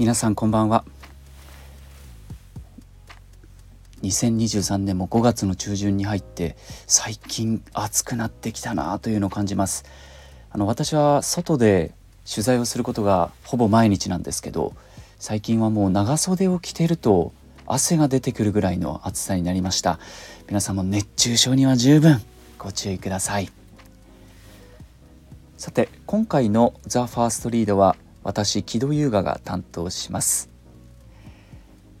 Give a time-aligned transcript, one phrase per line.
[0.00, 0.86] 皆さんこんばんは。
[4.00, 6.56] 2023年も5月の中旬に入って
[6.86, 9.84] 最近暑くなってきたなというのを感じます。
[10.50, 11.92] あの私は外で
[12.26, 14.72] 取材をすることがほぼ毎日なんですけど
[15.18, 17.34] 最近はもう長袖を着てると
[17.66, 19.98] 汗が出てくるぐらいの暑さになりました。
[20.48, 22.22] 皆さんも熱中症には十分
[22.56, 23.52] ご注意ください。
[25.58, 30.50] さて今回の「ザ・ファーストリードは私木戸優雅が担当します。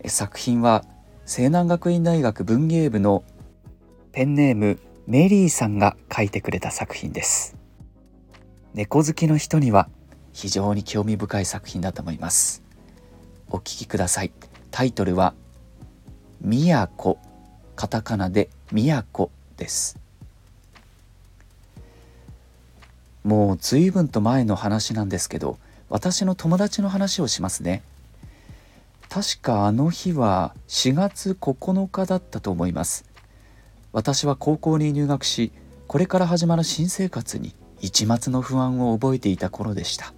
[0.06, 0.84] 作品は
[1.26, 3.22] 西南学院大学文芸部の
[4.12, 7.56] ペンネームメリーさんが書いてくれた作品です。
[8.74, 9.88] 猫好きの人には
[10.32, 12.62] 非常に興味深い作品だと思います。
[13.48, 14.32] お聞きください。
[14.70, 15.34] タイトルは
[16.40, 17.18] みやこ
[17.76, 19.98] カタカナでみやこです。
[23.24, 25.58] もう随分と前の話なんですけど
[25.90, 27.82] 私の友達の話をしますね。
[29.08, 33.04] 確かあの日は4月9日だったと思います。
[33.92, 35.50] 私は高校に入学し
[35.88, 40.14] これから始まる新生活に一抹の不安を覚えていた頃でした。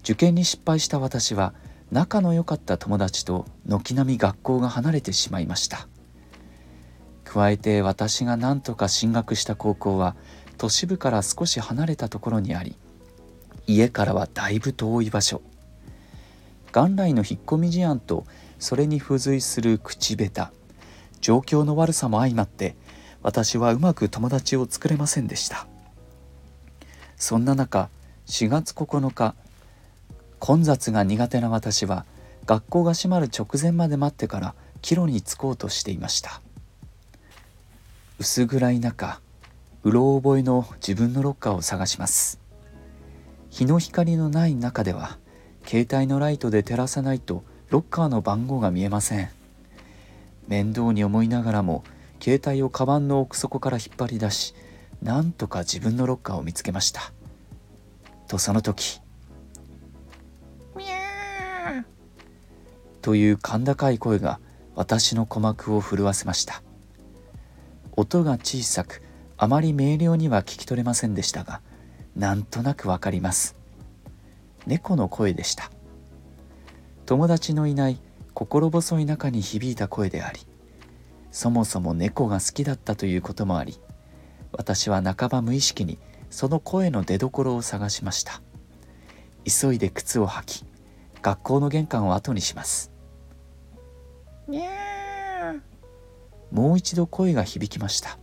[0.00, 1.54] 受験に失敗した私は
[1.92, 5.86] 仲の良かった友達と軒並み学校が離れてしまいました。
[7.22, 10.16] 加えて私が何とか進学した高校は
[10.56, 12.76] 都市部から少し離れたところにあり
[13.66, 15.42] 家からはだいぶ遠い場所。
[16.72, 18.24] 元来の引っ込み思案と
[18.58, 20.58] それに付随する口下手。
[21.20, 22.76] 状況の悪さも相まって
[23.22, 25.66] 私はうまく友達を作れませんでした。
[27.16, 27.88] そんな中
[28.26, 29.34] 4月9日
[30.38, 32.06] 混雑が苦手な私は
[32.46, 36.40] 学校が閉まる直前まで待ってから帰路に着こうとしていました。
[38.18, 39.20] 薄暗い中
[39.84, 42.47] うろ覚えの自分のロッカーを探します。
[43.50, 45.18] 日の光のない中では
[45.66, 49.30] 携帯のライトで照らさないとロッカーの番号が見えません。
[50.46, 51.84] 面倒に思いながらも
[52.20, 54.54] 携帯をカバンの奥底から引っ張り出し
[55.02, 57.12] なんとか自分のロッカーを見つけました。
[58.26, 59.00] とその時
[60.76, 61.84] ミャー
[63.02, 64.40] という甲高い声が
[64.74, 66.62] 私の鼓膜を震わせました。
[67.96, 69.02] 音が小さく
[69.36, 71.60] あまり明瞭には聞き取れませんでしたが
[72.18, 73.56] なんとなくわかります。
[74.66, 75.70] 猫の声でした。
[77.06, 77.98] 友達のいない
[78.34, 80.40] 心細い中に響いた声であり
[81.30, 83.80] そもそも猫が好きだったということもあり
[84.52, 88.42] 私は半ば無意識にその声の出どころを探しました。
[89.46, 90.64] 急いで靴を履き
[91.22, 92.92] 学校の玄関を後にします。
[96.50, 98.18] もう一度声が響きました。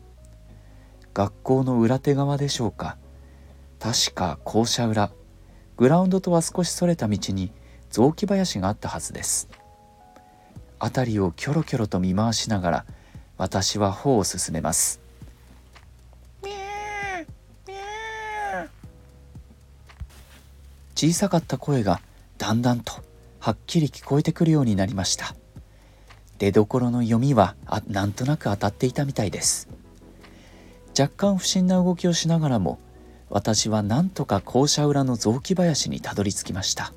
[1.13, 2.97] 学校の裏手側でしょうか
[3.79, 5.11] 確か校舎裏。
[5.77, 7.51] グラウンドとは少しそれた道に
[7.89, 9.49] 雑木林があったはずです。
[10.79, 12.85] 辺りをキョロキョロと見回しながら
[13.37, 15.01] 私は歩を進めます。
[20.95, 21.99] 小さかった声が
[22.37, 22.93] だんだんと
[23.39, 25.35] はっきり聞こえてくるようになりました。
[26.37, 29.67] 出どころの読みはあなんとなく当たっていたみたいです。
[30.97, 32.79] 若干不審な動きをしながらも
[33.29, 36.93] 私は何とか校舎裏の雑木林にたどり着きました。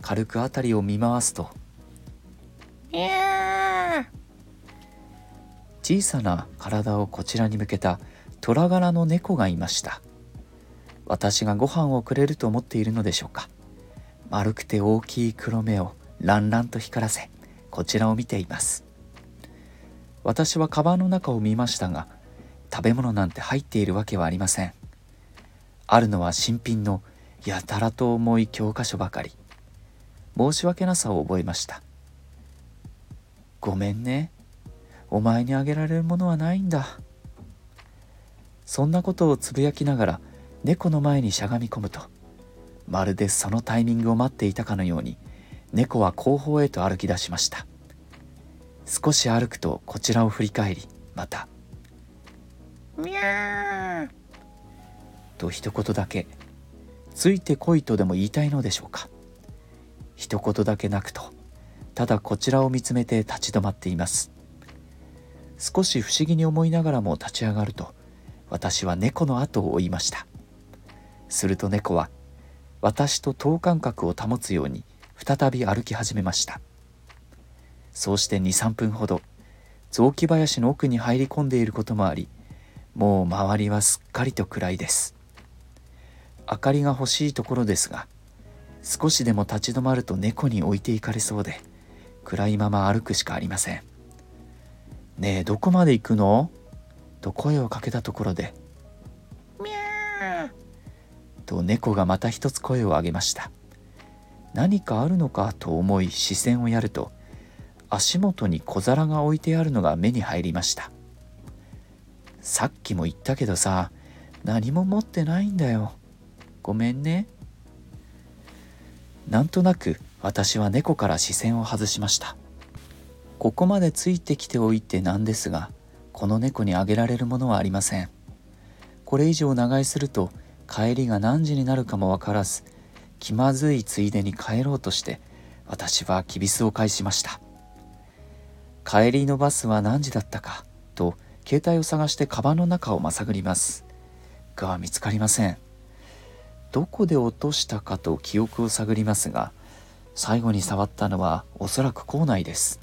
[0.00, 1.50] 軽く辺りを見回すと
[5.82, 7.98] 小さな体をこちらに向けた
[8.40, 10.00] 虎柄の猫がいました。
[11.06, 13.48] 私がご飯をくれると思っているのでしょうか。
[14.30, 17.30] 丸くて大きい黒目をランランと光らせ
[17.70, 18.84] こちらを見ています。
[20.24, 22.06] 私はカバンの中を見ましたが
[22.70, 24.74] 食べ物なんて入っているわけはありません。
[25.88, 27.02] あるのは新品の
[27.44, 29.32] やたらと重い教科書ばかり。
[30.36, 31.82] 申し訳なさを覚えました。
[33.60, 34.30] ごめんね。
[35.10, 36.86] お前にあげられるものはないんだ。
[38.66, 40.20] そんなことをつぶやきながら
[40.62, 42.02] 猫の前にしゃがみ込むと
[42.86, 45.16] まるでそのタイミングを待っていたかのように
[45.72, 47.66] 猫は後方へと歩き出しました。
[48.84, 51.48] 少し歩くとこちらを振り返りまた
[52.96, 54.10] 「ミャー」
[55.38, 56.26] と一言だけ
[57.14, 59.08] 「ついてこい」とでも言いたいのでしょうか。
[60.16, 61.32] 一言だけなくと
[61.94, 64.30] ただこちらを見つめて立ち止まっています。
[65.58, 67.94] 少し不思議に思いながらも立ち上がると
[68.50, 70.26] 私は猫の後を追いました。
[71.28, 72.10] すると猫は
[72.80, 74.84] 私と等間隔を保つように
[75.16, 76.60] 再び歩き始めました。
[77.92, 79.20] そうして23分ほど
[79.90, 82.28] 雑木林の奥に入り込んでいることもあり
[82.94, 85.17] もう周りはすっかりと暗いです。
[86.50, 88.06] 明かりが欲しいところですが
[88.82, 91.60] 少しでも立ち止まると猫に置いていかれそうで
[92.24, 93.82] 暗いまま歩くしかありません。
[95.18, 96.50] ねえどこまで行くの？
[97.20, 98.54] と声をかけたところで
[99.60, 100.50] 「ミャー」
[101.44, 103.50] と猫がまた一つ声を上げました。
[104.54, 105.52] 何かあるのか？
[105.58, 107.10] と思い視線をやると
[107.90, 110.90] 足元に小皿が置いてあるのが目に入りました。
[112.40, 113.90] さっきも言ったけどさ
[114.44, 115.92] 何も持ってないんだよ。
[116.68, 117.26] ごめんね。
[119.26, 122.36] なんとなく私は猫から視線を外しました。
[123.38, 125.70] ここまでついてきておいてなんですが
[126.12, 128.10] この猫にあげられるものはありません。
[129.06, 130.28] これ以上長居すると
[130.70, 132.64] 帰りが何時になるかもわからず
[133.18, 135.22] 気まずいついでに帰ろうとして
[135.66, 137.40] 私はきびすを返しました。
[138.84, 141.14] 帰りのバスは何時だったかと
[141.46, 143.86] 携帯を探してカバンの中をまさぐります。
[144.54, 145.56] が見つかりません。
[146.72, 149.52] どこで落としたかと記憶を探りますが
[150.14, 152.80] 最後に触ったのはおそらく校内です。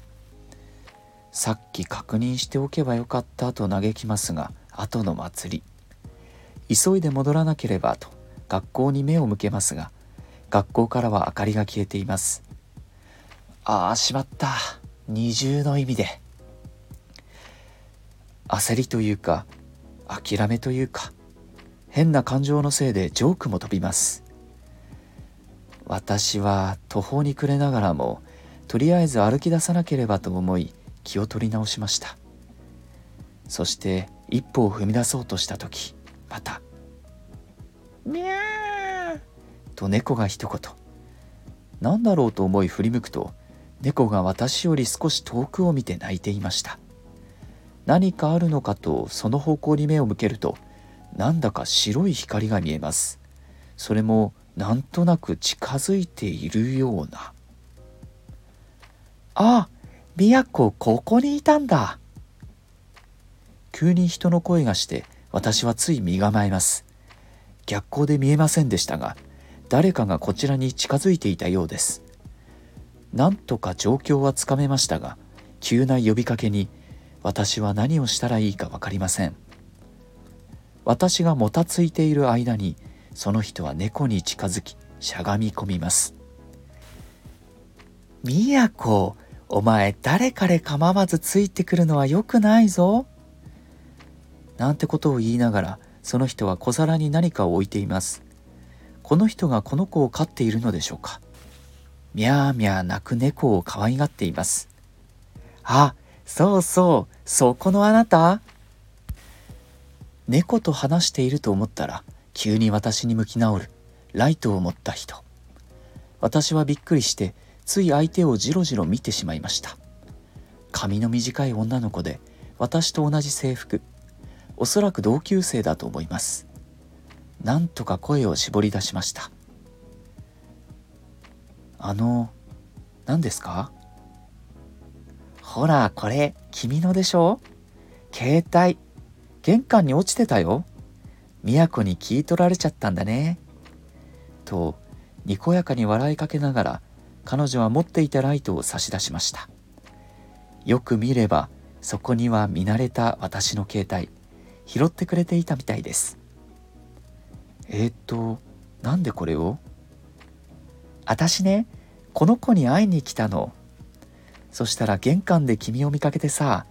[1.30, 5.62] さっき確認しておけばよかったと嘆きますが後の祭
[6.68, 6.74] り。
[6.74, 8.08] 急いで戻らなければと
[8.48, 9.90] 学校に目を向けますが
[10.50, 12.42] 学校からは明かりが消えています。
[13.64, 14.48] ああしまった。
[15.08, 16.20] 二重の意味で。
[18.48, 19.44] 焦りというか
[20.08, 21.12] 諦めというか
[21.96, 24.22] 変な感情のせいでジョークも飛びます。
[25.86, 28.20] 私は途方に暮れながらも
[28.68, 32.18] とりあえず歩き出さなければと思い気を取り直しました。
[33.48, 35.94] そして一歩を踏み出そうとした時
[36.28, 36.60] また
[38.04, 39.20] 「ミャー」
[39.74, 40.72] と猫が一言。
[41.80, 43.32] 何だろうと思い振り向くと
[43.80, 46.78] 猫が私より少し遠くを見て泣いていました。
[47.86, 50.58] 何かあるのかとその方向に目を向けると
[51.16, 53.18] なんだか白い光が見えます。
[53.76, 57.32] それもなんとなく近づいているような。
[59.34, 59.68] あ
[60.16, 61.98] 宮子ここにいたんだ。
[63.72, 66.84] 急に人の声がして私はつい身構えます。
[67.66, 69.16] 逆光で見えませんでしたが
[69.68, 72.02] 誰かがこちらに近づいていたようです。
[73.12, 75.16] なんとか状況はつかめましたが
[75.60, 76.68] 急な呼びかけに
[77.22, 79.34] 私は何をしたらいいか分かりません。
[80.86, 82.76] 私がもたついている間に
[83.12, 86.14] その人は猫に近づきしゃがみ込みます
[88.24, 89.16] 「みやこ
[89.48, 93.04] お前誰彼構わずついてくるのはよくないぞ」
[94.56, 98.22] なんてことを言いながらその人は小皿に何かを置いています。
[99.02, 101.20] この人がこの子を飼っているのでしょうか。
[102.14, 104.68] みゃーみゃー泣く猫を可愛がっています。
[105.64, 105.94] あ
[106.24, 108.40] そうそうそこのあなた？
[110.28, 112.02] 猫と話していると思ったら
[112.34, 113.70] 急に私に向き直る
[114.12, 115.16] ライトを持った人。
[116.20, 117.34] 私はびっくりして
[117.64, 119.76] つい相手をじろじろ見てしまいました。
[120.72, 122.20] 髪の短い女の子で
[122.58, 123.80] 私と同じ制服。
[124.56, 126.46] おそらく同級生だと思います。
[127.44, 129.30] なんとか声を絞り出しました。
[131.78, 132.30] あの
[133.04, 133.70] 何ですか？
[135.42, 137.40] ほらこれ君のでしょ？
[138.12, 138.78] 携帯。
[139.46, 140.64] 玄関に落ちてたよ。
[141.44, 143.38] 都に聞い取られちゃったんだね。
[144.44, 144.74] と、
[145.24, 146.82] にこやかに笑いかけながら、
[147.24, 149.48] 彼女は持っていたライトを差し出しました。
[150.64, 151.48] よく見れば、
[151.80, 154.10] そこには見慣れた私の携帯、
[154.64, 156.18] 拾ってくれていたみたいです。
[157.68, 158.40] えー、っと、
[158.82, 159.58] なんでこれを？
[161.04, 161.68] 私ね、
[162.14, 163.52] この子に会いに来たの。
[164.50, 166.66] そしたら玄関で君を見かけてさ、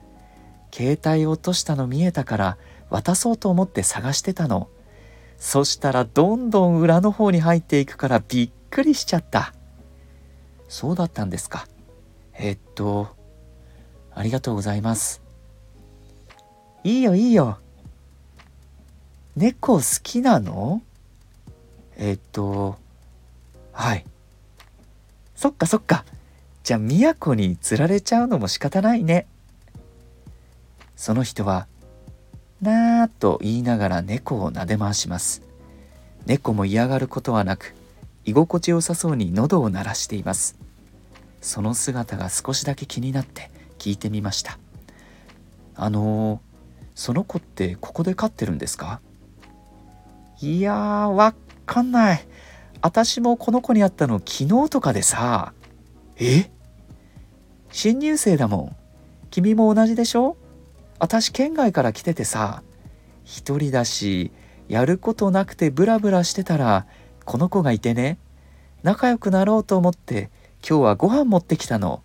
[0.76, 2.58] 携帯落としたの見えたから
[2.90, 4.68] 渡そうと思って探してたの。
[5.38, 9.54] そしたらどんどん裏の方に入っていくからびっくりしちゃった。
[10.68, 11.66] そうだったんですか。
[12.34, 13.08] えっと、
[14.14, 15.22] ありがとうございます。
[16.84, 17.58] いいよいいよ。
[19.38, 20.82] 猫好きなの？
[21.96, 22.78] えっと、
[23.72, 24.06] はい。
[25.38, 26.04] そっかそっか。
[26.64, 29.28] じゃあ、都に釣られちゃうのも仕方ないね。
[30.96, 31.68] その人は
[32.62, 35.42] 「なー」と言いながら猫を撫で回します。
[36.26, 37.76] 猫も嫌がることはなく
[38.24, 40.58] 居心地よさそうに喉を鳴らしています。
[41.42, 44.58] その姿が少しだけ気になって聞いてみました。
[45.76, 46.40] あのー、
[46.96, 49.00] その子ってここで飼ってるんですか
[50.42, 51.36] いやーわ
[51.66, 52.28] かんない。
[52.82, 55.54] 私もこの子に会ったの昨日とかでさ。
[56.18, 56.50] え？
[57.72, 58.76] 新入生だもん。
[59.30, 60.38] 君も同じでしょ？
[61.00, 62.64] 私県外から来ててさ
[63.24, 64.32] 一人だし
[64.68, 66.86] やることなくてブラブラしてたら
[67.26, 68.18] この子がいてね
[68.84, 70.30] 仲良くなろうと思って
[70.68, 72.02] 今日はご飯持ってきたの。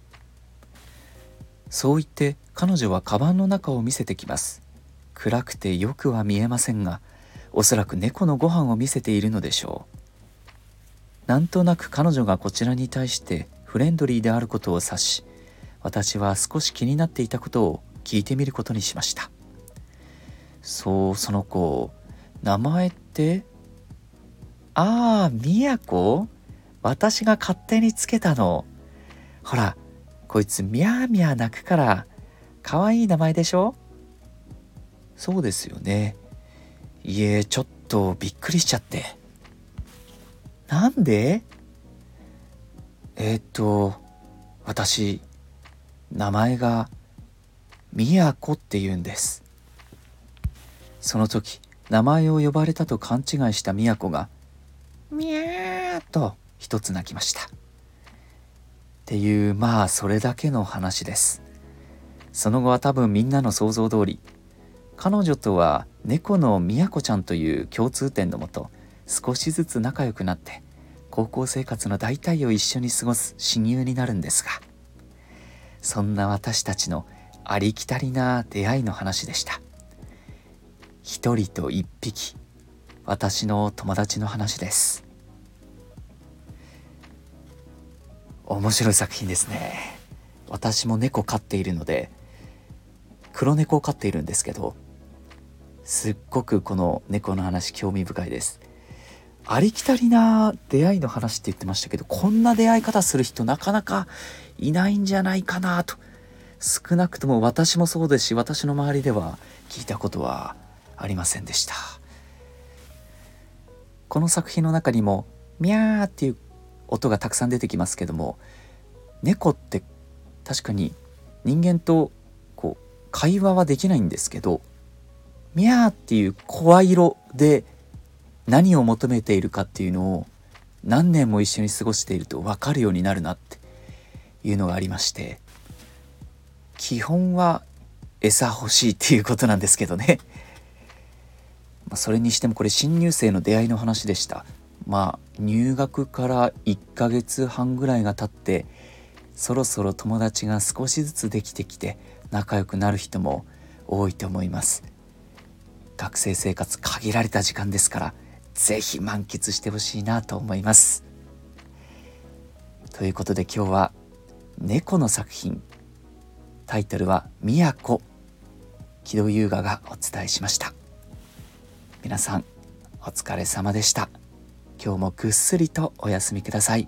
[1.70, 4.60] そう言って彼女はカバンの中を見せてきます。
[5.14, 7.00] 暗くてよくは見えませんが
[7.52, 10.00] おそらく猫のご飯を見せているのでしょう。
[11.26, 15.24] なんとなく彼女がこちらに対してフレンドリーであることを察し
[15.82, 19.30] 私は少し気になっていたことを聞いてみることにしました。
[20.62, 21.90] そうその子
[22.42, 23.44] 名前って
[24.74, 26.28] ああみやこ？
[26.82, 28.64] 私が勝手につけたの。
[29.42, 29.76] ほら
[30.28, 32.06] こいつみゃーみゃー泣くから
[32.62, 33.74] かわいい名前でしょ？
[35.16, 36.16] そうですよね。
[37.02, 39.04] いえちょっとびっくりしちゃって。
[40.68, 41.42] なんで？
[43.16, 43.94] えー、っと
[44.64, 45.20] 私
[46.12, 46.88] 名前が
[47.92, 49.42] みやこって言うんです。
[51.00, 54.28] その時名前を呼ばれたと勘違いしたみやこが
[55.10, 57.46] 「みゃー」と一つ泣きました。
[57.46, 57.48] っ
[59.06, 61.42] ていうまあそれだけの話です。
[62.32, 64.20] その後は多分みんなの想像通り
[64.96, 68.70] 彼女とは猫のみやこちゃんという共通点のもと
[69.06, 70.62] 少しずつ仲良くなって
[71.10, 74.50] 高校生活の大体を一緒に過ごす親友になるんですが
[75.82, 77.04] そんな私たちの
[77.44, 79.60] ありきたりな出会いの話でした。
[81.02, 82.36] 一人と一匹
[83.04, 85.04] 私の友達の話です。
[88.46, 89.98] 面白い作品ですね。
[90.48, 92.10] 私も猫飼っているので
[93.32, 94.74] 黒猫を飼っているんですけど
[95.84, 98.60] すっごくこの猫の話興味深いです。
[99.46, 104.06] ありきたりな出会いの話って言ってましたけどこんな出会い方する人なかなか
[104.58, 105.96] いないんじゃないかなと
[106.60, 109.38] 少なくとも私もそうですし私の周りでは
[109.70, 110.54] 聞いたことは
[110.96, 111.74] ありませんでした。
[114.08, 115.24] この作品の中にも
[115.60, 116.36] 「ミャー」っていう
[116.88, 118.38] 音がたくさん出てきますけども
[119.22, 119.84] 猫って
[120.44, 120.92] 確かに
[121.44, 122.10] 人間と
[122.56, 124.60] こう会話はできないんですけど
[125.54, 127.64] 「ミャー」っていう声色で
[128.48, 130.26] 何を求めているかっていうのを
[130.82, 133.58] 何年も一緒に過ごしていると分かるようになるなって
[134.42, 135.38] いうのがありまして
[136.80, 137.62] 基本は
[138.22, 140.18] 餌欲しいっていうことなんですけどね。
[141.86, 144.46] まあ、それにしてもこれ新入生の出会いの話でした。
[144.86, 148.64] まあ入学から1ヶ月半ぐらいが経って
[149.34, 151.98] そろそろ友達が少しずつできてきて
[152.30, 153.44] 仲良くなる人も
[153.86, 154.82] 多いと思います。
[155.98, 158.14] 学生生活限られた時間ですから
[158.54, 161.04] 是非満喫してほしいなと思います。
[162.94, 163.92] ということで今日は
[164.58, 165.62] 猫の作品
[166.70, 167.98] タイトルは「宮古」
[169.02, 170.72] 木戸優雅がお伝えしました。
[172.04, 172.44] 皆さん
[173.00, 174.08] お疲れ様でした。
[174.80, 176.86] 今日もぐっすりとお休みください。